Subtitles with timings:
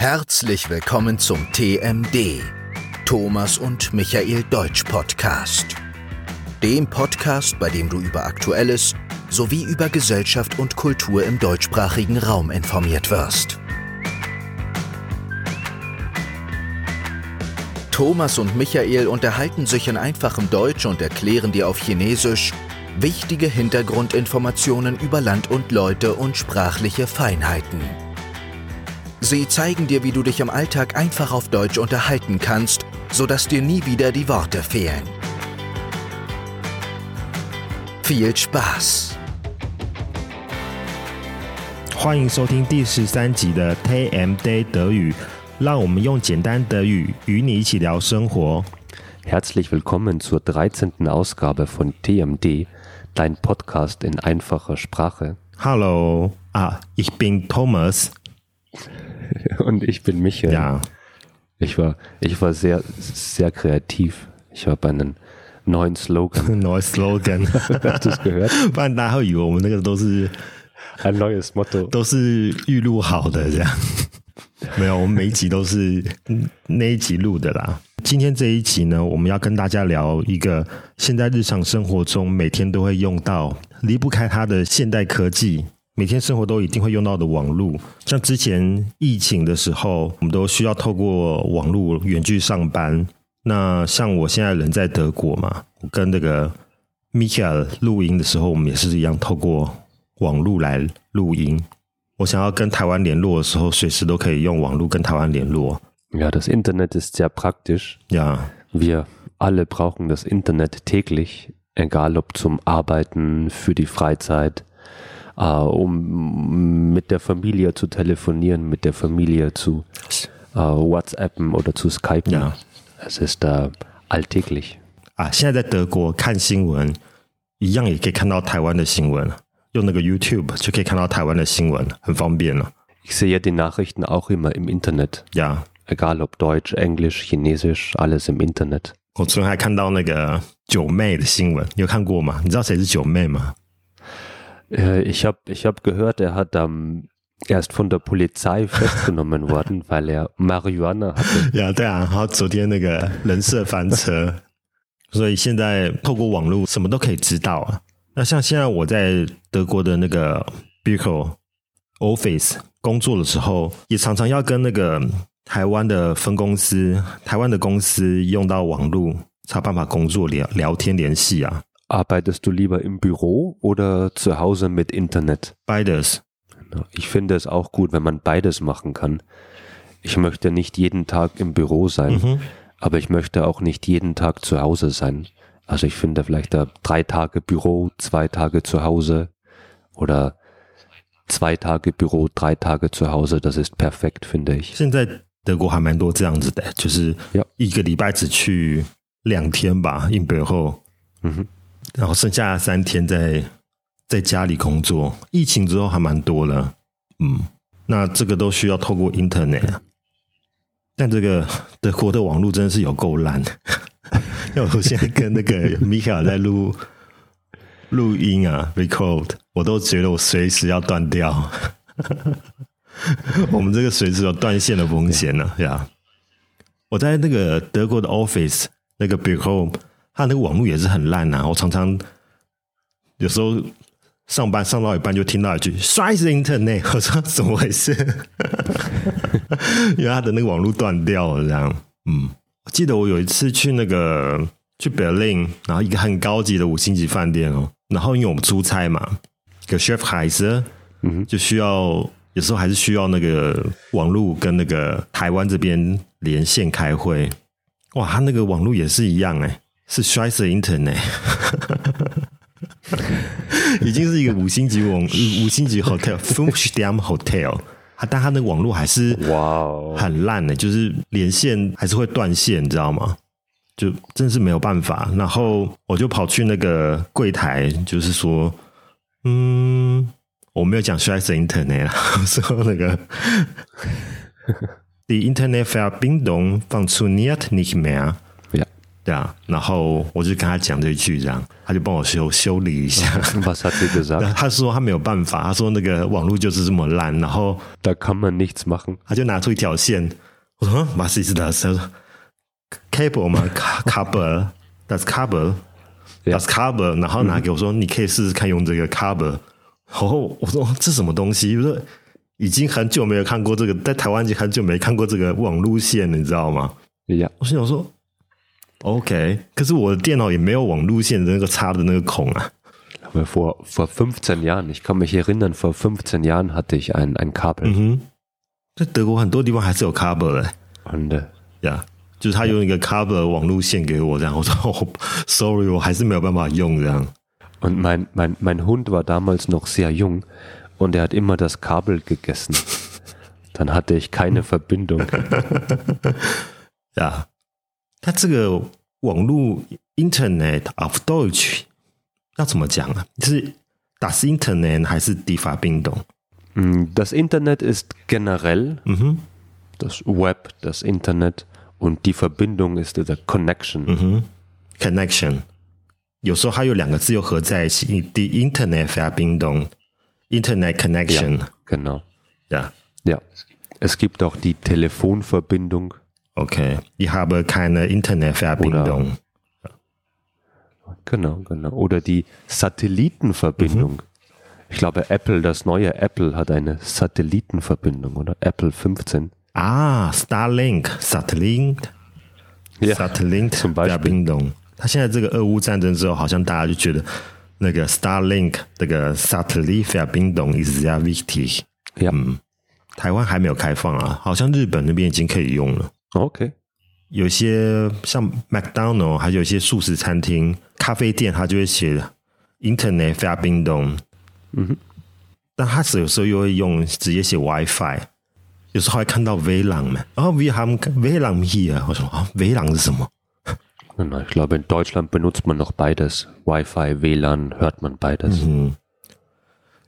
[0.00, 2.40] Herzlich willkommen zum TMD,
[3.04, 5.66] Thomas und Michael Deutsch Podcast.
[6.62, 8.94] Dem Podcast, bei dem du über Aktuelles
[9.28, 13.58] sowie über Gesellschaft und Kultur im deutschsprachigen Raum informiert wirst.
[17.90, 22.52] Thomas und Michael unterhalten sich in einfachem Deutsch und erklären dir auf Chinesisch
[23.00, 28.07] wichtige Hintergrundinformationen über Land und Leute und sprachliche Feinheiten.
[29.21, 33.61] Sie zeigen dir, wie du dich im Alltag einfach auf Deutsch unterhalten kannst, sodass dir
[33.61, 35.03] nie wieder die Worte fehlen.
[38.03, 39.17] Viel Spaß!
[41.95, 45.13] 欢迎收听第十三集的 TMD 德语，
[45.57, 48.61] 让我们用简单德语与你一起聊生活。
[49.25, 51.07] Herzlich willkommen zur 13.
[51.07, 52.67] Ausgabe von TMD,
[53.15, 55.37] dein Podcast in einfacher Sprache.
[55.57, 58.11] Hello 啊，ich bin Thomas。
[59.58, 60.52] Und ich bin Michael.
[60.52, 60.80] Ja,
[61.60, 64.28] Ich war, ich war sehr, sehr kreativ.
[64.52, 65.16] Ich habe einen
[65.64, 66.60] neuen Slogan.
[66.60, 68.70] neues Slogan，Hast du es gehört?
[68.70, 70.28] 不然大家会以为我们那个都是
[71.02, 71.88] Ein neues Motto.
[71.90, 73.68] 都是预录好的这样。
[74.76, 77.80] 没有，我们每一集都是嗯那一集录的啦。
[78.04, 80.64] 今天这一集呢，我们要跟大家聊一个
[80.96, 85.66] 现在日常生活中每天都会用到、离不开它的现代科技，
[85.98, 87.72] 每天生活都一定会用到的网络。
[88.06, 93.04] 像之前疫情的时候，我们都需要透过网络远距上班。
[93.42, 96.52] 那像我现在人在德国嘛，我跟那个
[97.12, 99.74] Mika 录音的时候，我们也是一样透过
[100.20, 101.60] 网络来录音。
[102.18, 105.80] 我想要跟台湾联络的时候，随时都可以用网络跟台湾联络。
[106.12, 107.98] Ja, das Internet ist sehr praktisch.
[108.08, 108.38] Ja.、
[108.72, 109.06] Wir
[109.38, 114.62] alle brauchen das Internet täglich, egal ob zum Arbeiten, für die Freizeit,
[115.37, 119.83] äh, um mit der Familie zu telefonieren, mit der Familie zu
[120.53, 122.33] äh, WhatsAppen oder zu Skypen.
[122.33, 122.53] Ja.
[123.05, 123.69] Es ist äh,
[124.09, 124.77] alltäglich.
[125.15, 126.93] 啊，现在在德国看新闻，
[127.59, 129.29] 一样也可以看到台湾的新闻，
[129.73, 132.71] 用那个 YouTube 就可以看到台湾的新闻，很方便了。
[133.05, 135.23] Ich sehe die Nachrichten auch immer im Internet.
[135.33, 138.93] 呀、 Egal ob Deutsch, Englisch, Chinesisch, alles im Internet.
[139.15, 142.39] 我昨天还看到那个九妹的新闻，你有看过吗？
[142.43, 143.53] 你知道谁是九妹吗？
[144.70, 147.08] Äh, ich habe ich hab gehört, er hat ähm,
[147.48, 151.56] er ist von der Polizei festgenommen worden, weil er Marihuana hatte.
[151.56, 154.34] 呀，对啊，然后昨天那个人设翻车，
[155.12, 157.80] 所以现在透过网络什么都可以知道啊。
[158.14, 160.44] 那像现在我在德国的那个
[160.82, 161.38] b i c o
[162.00, 165.00] Office 工作的时候，也常常要跟那个
[165.44, 169.14] 台湾的分公司、台湾的公司用到网络，
[169.48, 171.62] 才有办法工作聊聊天联系啊。
[171.87, 175.55] Arbeitest du lieber im Büro oder zu Hause mit Internet?
[175.65, 176.23] Beides，
[176.91, 179.21] Ich finde es auch gut, wenn man beides machen kann.
[180.01, 182.39] Ich möchte nicht jeden Tag im Büro sein, Mhm.
[182.79, 185.27] aber ich möchte auch nicht jeden Tag zu Hause sein.
[185.67, 189.29] Also ich finde vielleicht da drei Tage Büro, zwei Tage zu Hause
[189.95, 190.35] oder
[191.27, 194.75] zwei Tage Büro, drei Tage zu Hause, das ist perfekt, finde ich.
[194.75, 195.07] 现在
[195.45, 198.83] 德国还蛮多这样子的，就是呀一个礼拜只去
[199.23, 200.83] 两天吧，印北后，
[201.21, 201.47] 嗯哼，
[201.94, 203.44] 然后剩下三天在
[204.06, 205.16] 在家里工作。
[205.30, 206.74] 疫情之后还蛮多了，
[207.18, 207.40] 嗯，
[207.86, 209.80] 那这个都需要透过 Internet，
[210.96, 211.46] 但这个
[211.80, 213.42] 德国的网络真的是有够烂。
[214.56, 216.74] 因为我现在跟那个米卡在录
[217.90, 221.50] 录音啊，record，我都觉得我随时要断掉。
[223.52, 225.88] 我们这个随时有断线的风险呢、呀。
[226.88, 228.64] 我在那个德国的 office
[228.96, 229.70] 那个 b i c o
[230.18, 231.96] 它那个网络也是很烂呐、我常常
[233.18, 233.56] 有时候
[234.26, 237.92] 上班上到一半就听到一句“摔死 internet”， 我说怎么回事？
[239.96, 241.72] 因为它的那个网络断掉了，这样。
[242.10, 242.28] 嗯，
[242.64, 244.44] 我记得我有一次去那个
[244.80, 249.20] 去 Berlin，然后一个很高级的五星级饭店哦，然后因为我们出差嘛，
[249.68, 250.64] 有 chef 海子，
[251.02, 257.30] 嗯就需要有时候还是需要那个网络跟那个台湾这边连线开会。
[257.94, 260.98] 哇，他那个网络也是一样哎，是 s h e i s Internet，
[263.80, 267.58] 已经是一个五星级网五星级 hotel，f u s h d a m Hotel，
[268.08, 273.16] 但它那个网络还是哇哦很烂的、就是连线还是会断线，你知道吗？
[273.76, 275.10] 就真是没有办法。
[275.16, 278.52] 然后我就跑去那个柜台，就是说，
[279.24, 280.06] 嗯，
[280.52, 282.98] 我没有讲 s h e i s Internet 啦，我说那个
[285.06, 288.16] Die Internetverbindung funktioniert nicht mehr。
[289.08, 293.08] 对啊，然后我就跟他讲这一句，这样他就帮我修修理一下。
[294.36, 298.98] 他说他没有办法，他说那个网络就是这么烂，然后 Da kann man nichts machen.
[299.06, 300.10] 他就拿出一条线，
[300.58, 301.80] 我说马斯是的，他说
[302.90, 303.48] cable 吗
[303.86, 305.04] ？cover，that's。
[306.24, 306.36] Ja.
[306.36, 309.38] Das cover，然后拿给我说，你可以试试看用这个 cover。
[309.90, 311.56] 然后我说这什么东西？
[311.56, 311.78] 我说
[312.36, 316.70] 已经很久没有看过这个，在台湾已经很久没看过这个网路线了，你知道吗
[317.06, 317.30] ？Ja.
[317.38, 317.90] 我心想说
[318.81, 322.51] ，OK，可是我的电脑也没有网路线的那个插的那个孔啊。
[323.13, 327.15] Aber vor, vor 15 Jahren, ich kann mich erinnern, vor 15 Jahren hatte ich ein,
[327.17, 327.67] ein Kabel.
[327.67, 327.99] 嗯，
[328.75, 330.49] 在德国很多地方还是有 cover 的
[330.85, 331.23] Und äh,
[331.61, 331.85] 呀
[332.19, 334.87] 就是他用一个 cover 网路线给我，这样我说、哦、
[335.27, 337.05] sorry，我还是没有办法用这样。
[337.61, 340.23] Und mein, mein, mein Hund war damals noch sehr jung
[340.77, 342.55] und er hat immer das Kabel gegessen.
[343.53, 345.05] Dann hatte ich keine Verbindung.
[346.95, 347.27] 呀，
[348.01, 348.61] 它这个
[349.01, 349.63] 网络
[349.95, 351.61] Internet of Deutsch
[352.37, 353.05] 要怎么讲啊？
[353.19, 353.53] 是
[353.99, 356.03] das Internet 还是 die Verbindung？
[356.55, 359.17] Mm, Das Internet ist generell 嗯哼，
[359.79, 361.45] das Web, das Internet
[361.79, 363.85] und die Verbindung ist der Connection.
[363.87, 364.23] 嗯哼，
[364.79, 365.41] connection
[366.21, 372.01] 有时候它有两个字又合在一起，die Internet Verbindung，Internet connection， Genau.
[372.49, 372.71] 呀、
[373.03, 373.19] Ja.
[373.79, 375.93] Es gibt auch die Telefonverbindung.
[376.37, 379.17] OK，ich habe keine Internet Verbindung。
[381.05, 381.69] Genau, genau.
[381.69, 384.01] Oder die Satellitenverbindung.
[384.69, 388.35] Ich glaube, Apple, das neue Apple hat eine Satellitenverbindung, oder?
[388.39, 389.29] Apple 15.
[389.53, 391.89] 啊，Starlink Satellite
[392.79, 393.93] Ja, Satellite zum Beispiel.
[393.93, 394.51] Verbindung。
[394.75, 397.03] 它现在这个俄乌战争之后，好像大家就觉得
[397.59, 401.61] 那个 Starlink 这个 Satellite Verbindung ist sehr wichtig。
[401.95, 402.11] Ja.
[402.95, 405.91] 台湾还没有开放啊，好像日本那边已经可以用了。
[406.12, 406.52] Okay.
[407.08, 412.02] 有些像 McDonald，还有一些素食餐厅、咖啡店，它就会写
[412.60, 413.98] Internet Verbindung。
[414.52, 414.76] 嗯哼，
[415.54, 418.00] 但它有时候又会用直接写 WiFi，
[418.72, 420.04] 有时候还看到 WLAN 嘛。
[420.14, 423.08] 然后 we have WLAN here，我说啊，WLAN 是什么
[423.96, 426.24] Ich glaube, in Deutschland benutzt man noch beides.
[426.44, 428.72] Wi-Fi, WLAN, hört man beides.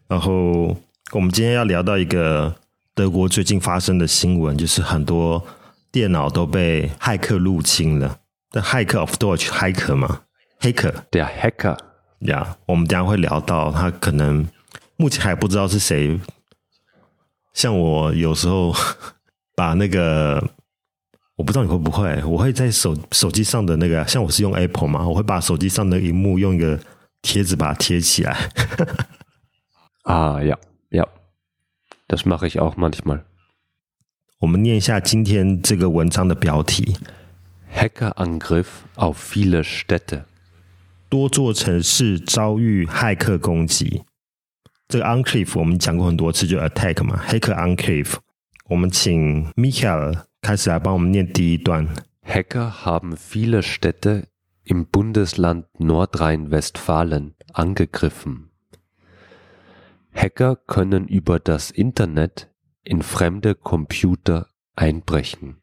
[0.08, 0.76] 然后
[1.12, 2.56] 我们今天要聊到一个
[2.94, 5.46] 德国最近发生的新闻，就是很多
[5.90, 8.18] 电脑都被骇客入侵了。
[8.50, 10.22] 但骇客 of Deutsch 骇客嘛，
[10.58, 11.78] 黑客 Der Hacker.
[12.20, 14.46] 呀我们等下会聊到他可能
[14.96, 16.20] 目前还不知道是谁。
[17.54, 18.74] 像我有时候
[19.56, 20.42] 把那个。
[21.36, 26.78] 我不知道你会不会，我会在手手机上的那个，像我是用 Apple 嘛，我会把手机上的荧幕用一个
[27.22, 28.36] 贴纸把它贴起来。
[30.04, 30.58] Ah, ja,
[30.90, 31.06] ja.
[32.08, 33.22] Das mache ich auch manchmal.
[34.39, 36.97] 我们念一下今天这个文章的标题：
[37.73, 40.23] Hackerangriff auf viele Städte.
[41.09, 44.03] 多座城市遭遇骇客攻击。
[44.87, 48.15] 这个 enclave 我们讲过很多次，就 attack 嘛，黑客 enclave。
[48.67, 51.87] 我们请 Michael 开始来帮我们念第一段。
[52.23, 54.23] Hacker haben viele Städte
[54.63, 58.49] im Bundesland Nordrhein-Westfalen angegriffen.
[60.11, 62.47] Hacker können über das Internet
[62.89, 65.61] in fremde Computer einbrechen.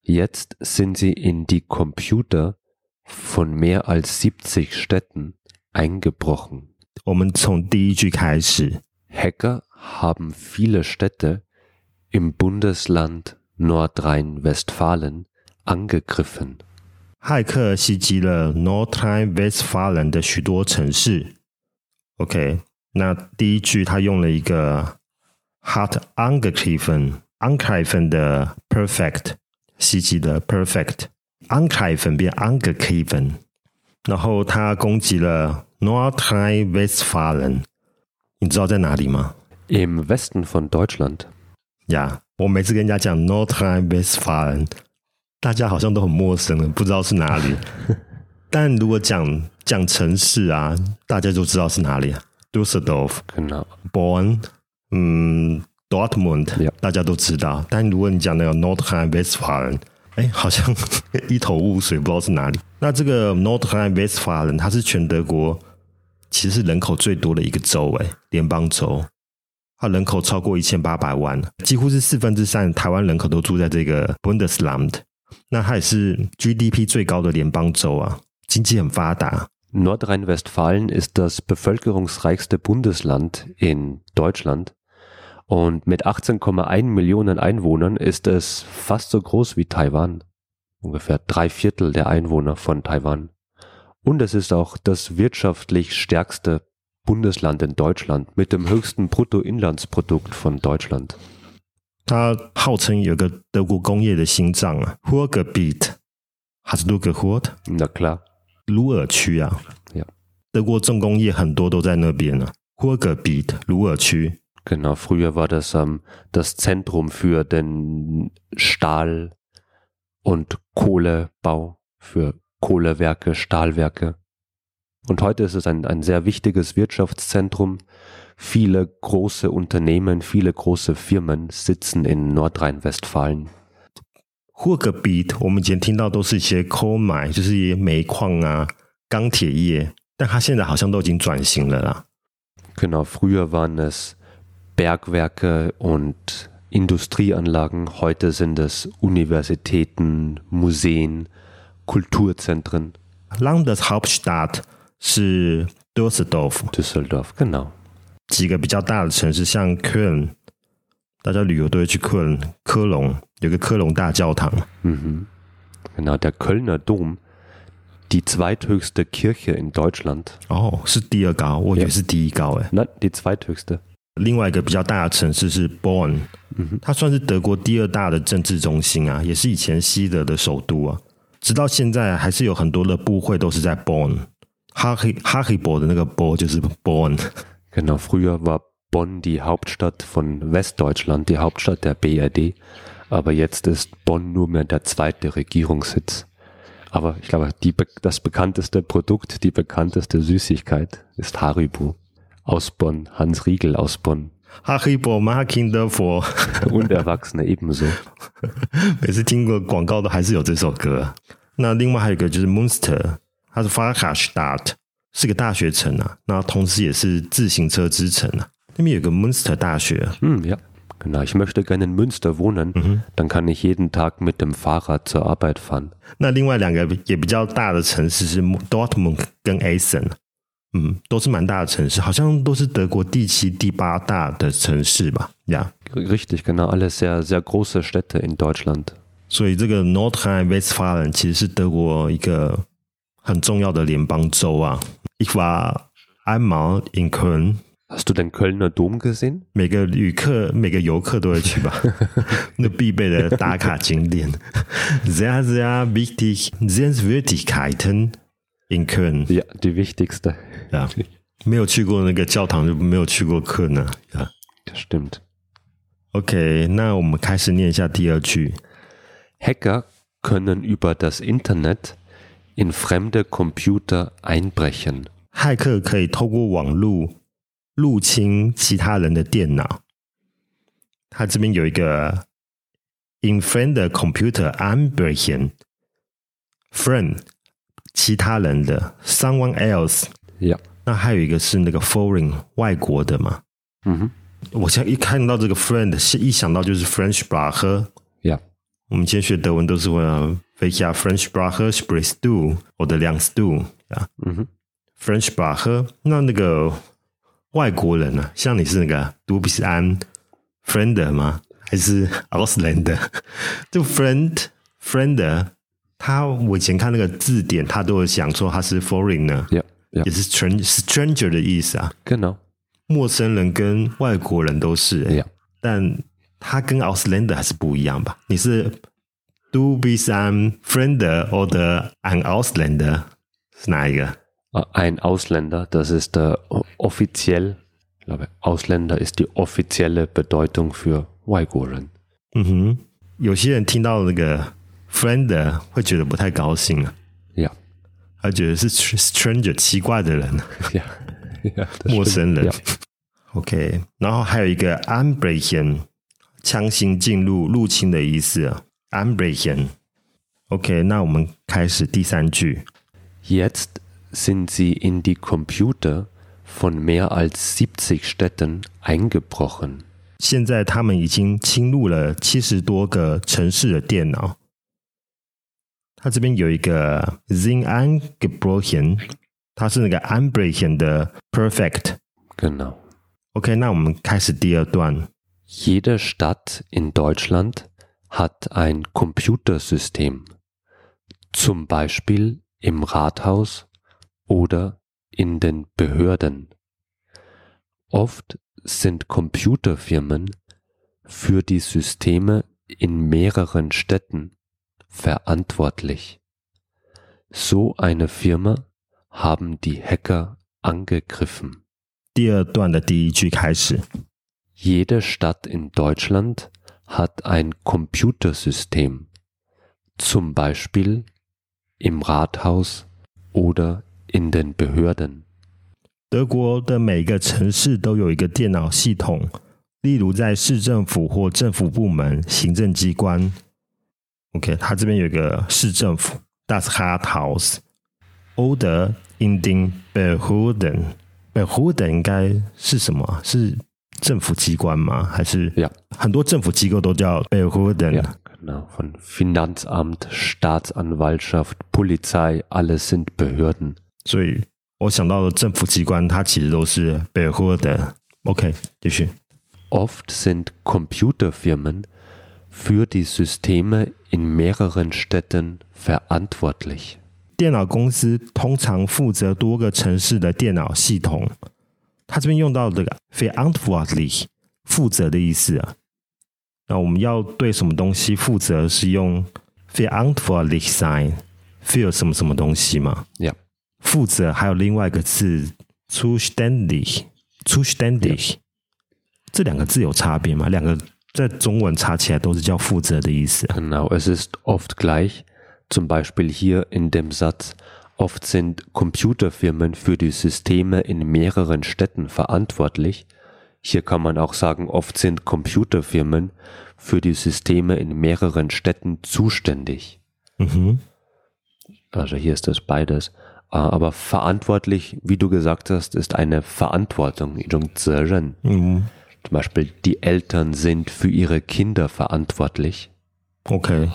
[0.00, 2.58] Jetzt sind sie in die Computer
[3.04, 5.34] von mehr als 70 Städten
[5.72, 6.74] eingebrochen.
[7.04, 8.82] 我们从第一句开始。
[9.10, 11.42] Hacker haben viele Städte
[12.10, 15.26] im Bundesland Nordrhein-Westfalen
[15.64, 16.58] angegriffen.
[17.20, 21.36] 骇客袭击了 Nordrhein-Westfalen 的许多城市。
[22.18, 22.60] OK，
[22.92, 25.00] 那第一句他用了一个
[25.63, 29.33] hat angegriffen，angegriffen 的 perfect，
[29.79, 33.31] 袭击的 perfect，angegriffen 变 angegriffen，
[34.03, 37.63] 然后他攻击了 Nordrhein-Westfalen，
[38.39, 39.35] 你知道在哪里吗
[39.69, 41.19] ？Im Westen von Deutschland.
[41.87, 44.67] 呀我每次跟人家讲 Nordrhein-Westfalen，
[45.39, 47.55] 大家好像都很陌生了，不知道是哪里。
[48.49, 50.75] 但如果讲讲城市啊，
[51.07, 53.65] 大家就知道是哪里啊，Düsseldorf、Genau.
[53.91, 54.39] Bonn，
[54.93, 56.69] 嗯，Dortmund.
[56.79, 57.65] 大家都知道。
[57.69, 59.79] 但如果你讲那个 North r h i n w e s t f a l e n
[60.15, 60.73] 哎，好像
[61.27, 62.59] 一头雾水，不知道是哪里。
[62.79, 65.57] 那这个 North r h i n w e s t f a l e n 它是全德国
[66.29, 69.03] 其实是人口最多的一个州，哎，联邦州。
[69.79, 74.93] 它人口超过一千八百万，几乎是四分之三台湾人口都住在这个 Bundesland。
[75.49, 79.47] 那它也是 GDP 最高的联邦州啊，经济很发达。
[79.73, 84.67] Nordrhein-Westfalen ist das bevölkerungsreichste Bundesland in Deutschland
[85.46, 90.22] und mit 18,1 Millionen Einwohnern ist es fast so groß wie Taiwan.
[90.80, 93.30] ungefähr drei Viertel der Einwohner von Taiwan.
[94.04, 96.62] Und es ist auch das wirtschaftlich stärkste
[97.04, 101.16] Bundesland in Deutschland mit dem höchsten Bruttoinlandsprodukt von Deutschland.
[102.06, 107.52] 它号称有个德国工业的心脏啊，Ruhrgebiet。Hast du gehört？
[107.66, 108.20] Na klar.
[108.66, 109.60] 鲁尔区啊，
[109.94, 110.04] Ja.
[110.52, 112.52] 德国重工业很多都在那边呢、啊。
[112.76, 114.40] Ruhrgebiet，鲁尔区。
[114.64, 119.34] Genau, früher war das ähm, das Zentrum für den Stahl-
[120.22, 124.16] und Kohlebau, für Kohlewerke, Stahlwerke.
[125.08, 127.78] Und heute ist es ein, ein sehr wichtiges Wirtschaftszentrum.
[128.36, 133.48] Viele große Unternehmen, viele große Firmen sitzen in Nordrhein-Westfalen.
[134.52, 138.66] Ruhrgebiet，我们以前听到都是一些 coal mine，就是一些煤矿啊、
[139.08, 142.06] 钢铁业，但它现在好像都已经转型了啦。
[142.76, 144.14] Genau, früher waren es
[144.76, 151.28] Bergwerke und Industrieanlagen, heute sind es Universitäten, Museen,
[151.86, 152.92] Kulturzentren.
[153.38, 154.62] Landeshauptstadt
[155.00, 155.66] 是
[155.96, 157.68] Düsseldorf， Düsseldorf, genau.
[158.28, 160.30] 几个比较大的城市，像 Köln，
[161.22, 164.52] 大家旅游都会去 Köln，科隆有个科隆大教堂。
[164.82, 165.26] Mhm.
[165.96, 167.16] Genau, der Kölner Dom,
[168.12, 170.26] die zweithöchste Kirche in Deutschland.
[170.48, 172.68] 哦，是第二高，我以为是第一高诶。
[172.70, 173.80] Nein, die zweithöchste.
[174.16, 176.18] 另外一个比较大的城市是 Bonn，
[176.82, 180.98] 它算是德国第二大的政治中心啊，也是以前西德的首都啊。
[181.40, 184.18] 直到现在还是有很多的部会都是在 Bonn。
[184.74, 187.18] 哈黑哈黑伯的那个 b 就是 Bonn。
[187.72, 192.54] Genau, früher war Bonn die Hauptstadt von Westdeutschland, die Hauptstadt der BRD.
[193.10, 196.26] Aber jetzt ist Bonn nur mehr der zweite Regierungssitz.
[196.90, 201.96] Aber ich glaube, die, be- das bekannteste Produkt, die bekannteste Süßigkeit ist Haribo
[202.44, 204.30] aus Bonn, Hans Riegel aus Bonn.
[204.62, 206.22] 哈黑伯 Marking 佛，
[206.70, 207.86] Und Erwachsene ebenso.
[209.00, 211.14] 每次听过广告都还是有这首歌。
[211.56, 213.16] 那另外还有一个就是 Munster，
[213.52, 214.72] 它是 f a r h a s t a d t
[215.12, 218.48] 是个大学城啊，那同时也是自行车之城啊。
[218.76, 220.56] 那边有个 Munster 大学， Hm, ja.
[221.00, 222.72] Genau, ich möchte gerne in Münster wohnen,
[223.14, 225.90] dann kann ich jeden Tag mit dem Fahrrad zur Arbeit fahren.
[226.18, 230.10] 那另外两个也比较大的城市是 Dortmund 跟 Essen，
[230.72, 238.84] 嗯，都是蛮大的城市，好像都是德国第七、第八大的城市吧，呀、 Richtig, genau, alle sehr, sehr große Städte in Deutschland.
[239.30, 242.66] 所以这个 Nordrhein-Westfalen 其实是德国一个
[243.22, 244.78] 很重要的联邦州啊。
[245.18, 245.74] Ich war
[246.26, 247.56] einmal in Köln，
[247.90, 249.40] Hast du den Kölner Dom gesehen?
[249.54, 251.72] 每个旅客、每个游客都会去吧，
[252.56, 254.30] 那必备的打卡景点。
[255.06, 258.12] Sehr, sehr wichtig Sehenswürdigkeiten
[258.72, 259.24] in Köln。
[259.32, 260.34] Ja, die wichtigste.
[260.72, 260.88] 呀，
[261.44, 263.90] 没有去过那个教堂，就没有去过课呢。
[264.14, 264.30] 呀
[264.66, 265.14] Das stimmt.
[266.12, 268.54] ，OK，那我们开始念一下第二句。
[269.38, 269.84] Hacker
[270.20, 271.94] können über das Internet
[272.56, 275.04] in fremde Computer einbrechen.
[275.32, 277.14] 骇客可以透过网络
[277.74, 279.82] 入侵其他人的电脑。
[281.08, 282.26] 它这边有一个
[283.20, 285.52] in friend 的 computer einbrechen
[286.72, 287.18] friend
[287.93, 290.03] 其他人的 someone else。
[290.39, 290.59] Yeah.
[290.85, 293.41] 那还有一个是那个 foreign 外国的嘛。
[293.85, 294.09] Mhm.
[294.51, 297.23] 我现在一看到这个 friend，是一想到就是 French。
[298.21, 298.39] Ja.
[298.89, 304.47] 我们以前学德文都是会啊 welche French Sprache sprichst du oder lernst du 啊 Mhm.
[304.99, 305.87] French Sprache。
[306.03, 306.73] 那那个
[307.51, 310.01] 外国人呢、像你是那个 Du bist ein
[310.65, 311.41] Friend 吗？
[311.69, 312.99] 还是 Ausländer？
[313.71, 314.45] 这个 friend
[314.83, 315.47] friend，
[316.05, 319.63] 他我以前看那个字典，他都有想说他是 foreigner，Ja.
[319.91, 320.03] Ja.
[320.03, 321.93] 也是 stran- stranger 的意思啊。
[322.03, 322.35] Genau.
[322.87, 325.25] 陌生人跟外国人都是、欸.
[325.61, 326.03] 但
[326.41, 328.17] 他跟 Ausländer 还是不一样吧？
[328.27, 328.69] 你是
[329.53, 330.97] do be some Friend
[331.29, 333.03] oder ein Ausländer
[333.57, 334.17] 是哪一个
[334.51, 336.37] ？Äh, Ein Ausländer, das ist der
[336.77, 337.55] offiziell,
[338.01, 341.87] ich glaube, Ausländer ist die offizielle Bedeutung für Uiguren.
[342.35, 342.77] 嗯哼，
[343.19, 344.53] 有些人听到那个
[344.93, 346.93] friend 会觉得不太高兴啊
[347.35, 347.49] ，Ja.
[348.21, 350.39] 他觉得是 str- stranger 奇怪的人
[351.43, 352.49] das 陌生人。
[353.33, 355.79] OK，然后还有一个 unbrechen
[356.43, 358.61] 强行进入、入侵的意思啊。
[358.91, 359.69] Anbrechen。
[360.49, 362.63] OK，那我们开始第三句。
[363.27, 363.65] Jetzt
[364.13, 366.05] sind sie in die Computer
[366.45, 369.79] von mehr als 70 Städten eingebrochen.
[370.19, 374.37] 现在他们已经侵入了七十多个城市的电脑。
[376.02, 378.98] 它这边有一个 Zing angebrochen，
[379.54, 381.96] 它是那个 Anbrechen 的 perfect。
[382.36, 382.76] Genau.
[383.32, 385.08] OK，那我们开始第二段。
[385.46, 387.64] Jede Stadt in Deutschland
[388.10, 390.24] hat ein Computersystem.
[391.32, 393.68] zum Beispiel im Rathaus
[394.26, 394.80] oder
[395.10, 396.48] in den Behörden.
[397.90, 400.30] Oft sind Computerfirmen
[401.04, 404.36] für die Systeme in mehreren Städten
[404.92, 406.20] verantwortlich.
[407.30, 408.64] So eine Firma
[409.10, 411.62] haben die Hacker angegriffen.
[412.14, 413.80] 第二段的第一句开始。
[414.54, 416.50] Jede Stadt in Deutschland
[416.84, 419.06] hat ein Computersystem,
[419.98, 421.04] zum Beispiel
[421.78, 422.86] im Rathaus
[423.32, 425.22] oder in den Behörden.
[426.10, 429.28] 德国的每个城市都有一个电脑系统，
[429.82, 433.32] 例如在市政府或政府部门、行政机关。
[434.32, 443.20] OK，它这边有一个市政府，Das Rathaus。Oder in den Behörden。Behörden 应该是什么？
[443.24, 443.58] 是
[444.00, 445.02] 政府机关吗？
[445.04, 445.70] 还是 Ja.
[445.96, 448.68] 很多政府机构都叫 Behörden？、 Ja, genau.
[448.76, 453.74] Von Finanzamt, Staatsanwaltschaft, Polizei, alles sind Behörden.
[454.04, 454.44] 所以
[454.78, 459.08] 我想到的政府机关，它其实都是 Behörden。OK，继续。
[459.70, 461.84] Oft sind Computerfirmen
[462.52, 466.96] für die Systeme in mehreren Städten verantwortlich.
[467.36, 471.30] 电脑公司通常负责多个城市的电脑系统。
[472.06, 474.24] 它这边用到这个 verantwortlich
[474.64, 475.74] 负责的意思啊。
[476.66, 479.24] 那我们要对什么东西负责，是用
[479.72, 481.12] verantwortlich sein
[481.64, 483.06] für 什么什么东西嘛？
[483.18, 483.32] Ja.
[483.80, 485.52] 负责还有另外一个字
[485.90, 487.04] zuständig
[487.44, 488.34] zuständig
[489.30, 490.48] 这两个字有差别吗？
[490.48, 490.76] 两个
[491.12, 493.56] 在中文查起来都是叫负责的意思啊。
[493.56, 495.24] Genau, es ist oft gleich.
[495.68, 497.54] Zum Beispiel hier in dem Satz,
[497.96, 503.06] oft sind Computerfirmen für die Systeme in mehreren Städten verantwortlich.
[503.60, 506.30] Hier kann man auch sagen, oft sind Computerfirmen
[506.76, 510.00] für die Systeme in mehreren Städten zuständig.
[510.38, 510.78] 嗯哼，
[511.90, 513.08] Also hier ist das beides.
[513.50, 518.36] Äh, Aber verantwortlich, wie du gesagt hast, ist eine Verantwortung, 一种责任.
[518.42, 518.84] 嗯
[519.23, 522.91] zum Beispiel, die Eltern sind für ihre Kinder verantwortlich.
[523.45, 523.89] Okay.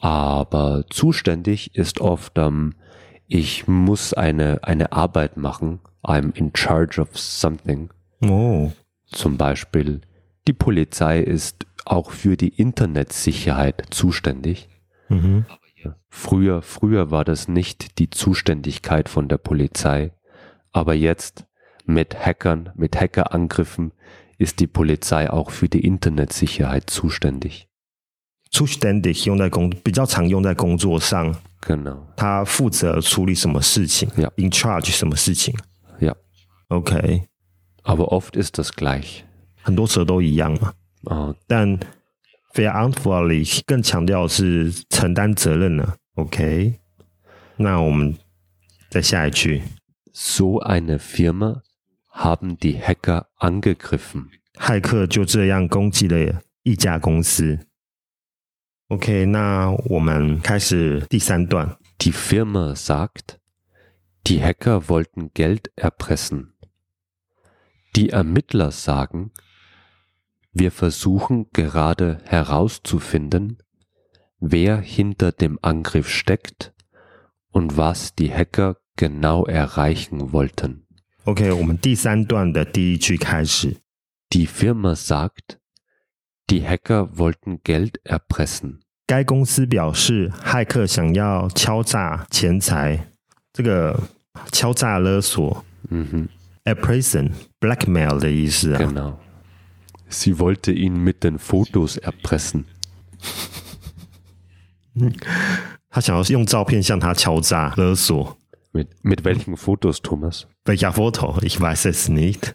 [0.00, 2.74] Aber zuständig ist oft, ähm,
[3.28, 5.80] ich muss eine, eine Arbeit machen.
[6.02, 7.90] I'm in charge of something.
[8.20, 8.72] Oh.
[9.06, 10.00] Zum Beispiel,
[10.48, 14.68] die Polizei ist auch für die Internetsicherheit zuständig.
[15.08, 15.46] Mhm.
[16.08, 20.12] Früher, früher war das nicht die Zuständigkeit von der Polizei,
[20.70, 21.46] aber jetzt
[21.86, 23.92] mit Hackern, mit Hackerangriffen
[24.41, 27.67] ist die Polizei auch für die Internetsicherheit zuständig.
[28.51, 31.97] zuständig 用在工比较常用在工作上， Genau.
[32.15, 34.31] 他负责处理什么事情 Ja.
[34.37, 35.53] in charge 什么事情
[35.99, 36.15] Ja.
[36.69, 37.23] ，OK，
[37.83, 39.23] Aber oft ist das gleich.
[39.61, 40.73] 很多时候都一样嘛。
[41.03, 41.79] Äh, 但
[42.53, 45.95] verantwortlich 更强调的是承担责任呢。
[46.15, 46.79] OK，
[47.57, 48.17] 那我们
[48.89, 49.61] 再下一句，
[50.13, 51.61] So eine Firma
[52.11, 54.29] haben die Hacker angegriffen.
[54.55, 57.59] 骇客就这样攻击了一家公司。
[58.87, 61.77] OK，那我们开始第三段。
[61.99, 63.39] Die Firma sagt,
[64.23, 66.53] die Hacker wollten Geld erpressen.
[67.95, 69.31] Die Ermittler sagen,
[70.53, 73.57] wir versuchen gerade herauszufinden,
[74.39, 76.73] wer hinter dem Angriff steckt
[77.51, 80.80] und was die Hacker genau erreichen wollten.
[81.24, 83.76] OK，我们第三段的第一句开始。
[84.30, 85.58] Die Firma sagt,
[86.48, 88.80] die Hacker wollten Geld erpressen.
[89.06, 93.12] 该公司表示，骇客想要敲诈钱财，
[93.52, 94.00] 这个
[94.50, 96.26] 敲诈勒索 Mhm,
[96.64, 97.30] （appraison）、
[97.60, 98.80] blackmail 的意思啊。
[98.80, 99.14] genau.
[100.10, 102.64] Sie wollte ihn mit den Fotos erpressen.
[105.88, 108.38] 他想要用照片向他敲诈勒索。
[108.73, 110.47] Mit, mit welchen Fotos, Thomas?
[110.65, 111.39] Welcher Foto?
[111.41, 112.53] Ich weiß es nicht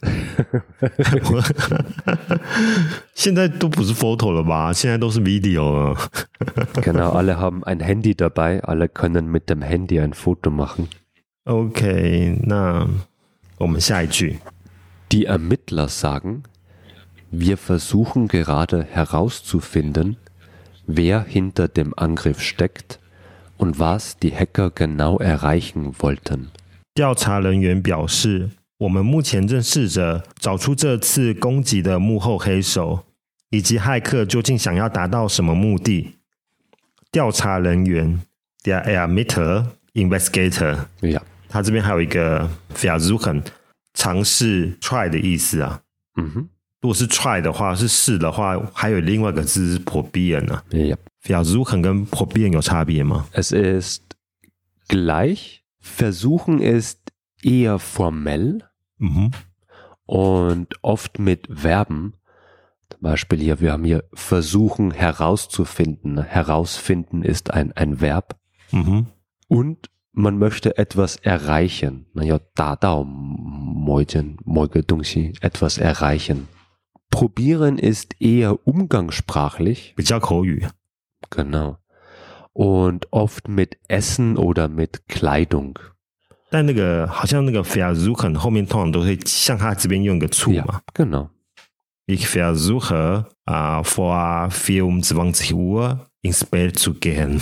[1.29, 1.43] 我。
[3.13, 4.71] 现在都不是 photo 了吧？
[4.71, 5.97] 现在都是 video 了。
[6.75, 10.87] Genau, alle haben ein Handy dabei, alle können mit dem Handy ein Foto machen.
[11.45, 12.87] OK，那
[13.57, 14.39] 我们下一句。
[15.11, 16.43] Die Ermittler sagen,
[17.31, 20.15] wir versuchen gerade herauszufinden,
[20.87, 22.99] wer hinter dem Angriff steckt
[26.94, 33.04] 调查人员表示，我们目前正试着找出这次攻击的幕后黑手，
[33.50, 36.16] 以及骇客究竟想要达到什么目的。
[37.10, 38.20] 调查人员
[38.62, 43.42] ，their a m i t t e r investigator，对呀，他这边还有一个 try，
[43.94, 45.80] 尝试 try 的意思啊。
[46.16, 46.48] 嗯哼，
[46.80, 50.36] 如果是 try 的话，是试的话，还有另外一个字是 probe，
[50.72, 50.96] 哎呀。
[51.27, 51.43] Ja.
[51.43, 53.25] versuchen 跟 probieren 有差别吗？
[53.33, 54.03] Es ist
[54.87, 55.63] gleich.
[55.79, 56.99] Versuchen ist
[57.41, 58.59] eher formell
[58.97, 59.31] Mhm.
[60.05, 62.13] und oft mit Verben.
[62.89, 66.21] Zum Beispiel hier, wir haben hier versuchen herauszufinden.
[66.23, 68.35] Herausfinden ist ein, ein Verb.
[68.71, 69.07] Mhm.
[69.47, 72.05] Und man möchte etwas erreichen.
[72.13, 76.47] Naja, da, da, moiten, moige Dungsi, etwas erreichen.
[77.09, 79.93] Probieren ist eher umgangssprachlich.
[79.95, 80.67] 比较口语。
[81.29, 81.77] Genau.
[82.53, 85.77] Und oft mit Essen oder mit Kleidung.
[86.49, 90.81] 但那个好像那个 versuchen 后面通常都会像他这边用一个 zu 嘛。
[90.93, 91.29] genau.
[92.05, 97.41] Ich versuche äh, vor 24 Uhr ins Bett zu gehen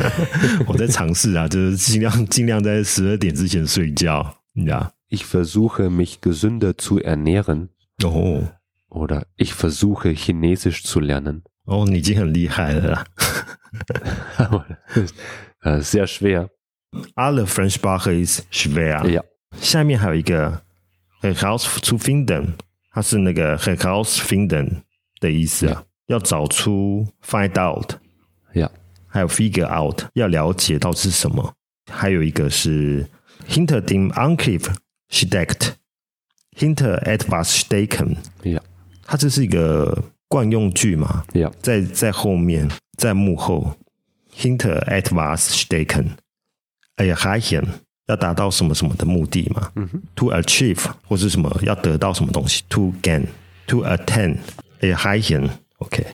[0.67, 4.35] 。我在尝试啊，就是尽量尽量在十二点之前睡觉。
[4.53, 4.91] Ja.
[5.07, 7.69] Ich versuche mich gesünder zu ernähren.
[8.03, 8.43] 哦
[8.89, 11.43] Oder ich versuche Chinesisch zu lernen.
[11.70, 13.06] 哦，你已经很厉害了啦。
[14.38, 15.14] Aber das ist,
[15.62, 16.48] äh, sehr schwer.
[17.14, 19.08] Alle Fremdsprache ist schwer。
[19.08, 19.22] Ja.
[19.60, 20.62] 下面还有一个
[21.22, 22.54] herauszufinden，
[22.90, 24.82] 它是那个 herausfinden
[25.20, 28.70] 的意思啊，要找出 find out，Yeah.
[29.06, 31.54] 还有 figure out，要了解到是什么。
[31.88, 33.06] 还有一个是
[33.48, 34.74] hinter dem Angriff
[35.08, 38.62] steckt，hinter etwas stecken，Yeah.
[39.04, 41.24] 它这是一个惯用句嘛.
[41.60, 43.76] 在在后面，在幕后
[44.32, 45.38] ，hinter etwas
[46.96, 47.66] stecken，erreichen
[48.06, 49.72] 要达到什么什么的目的嘛、
[50.14, 56.06] t o achieve 或是什么要得到什么东西，to gain，to attain，erreichen，OK，、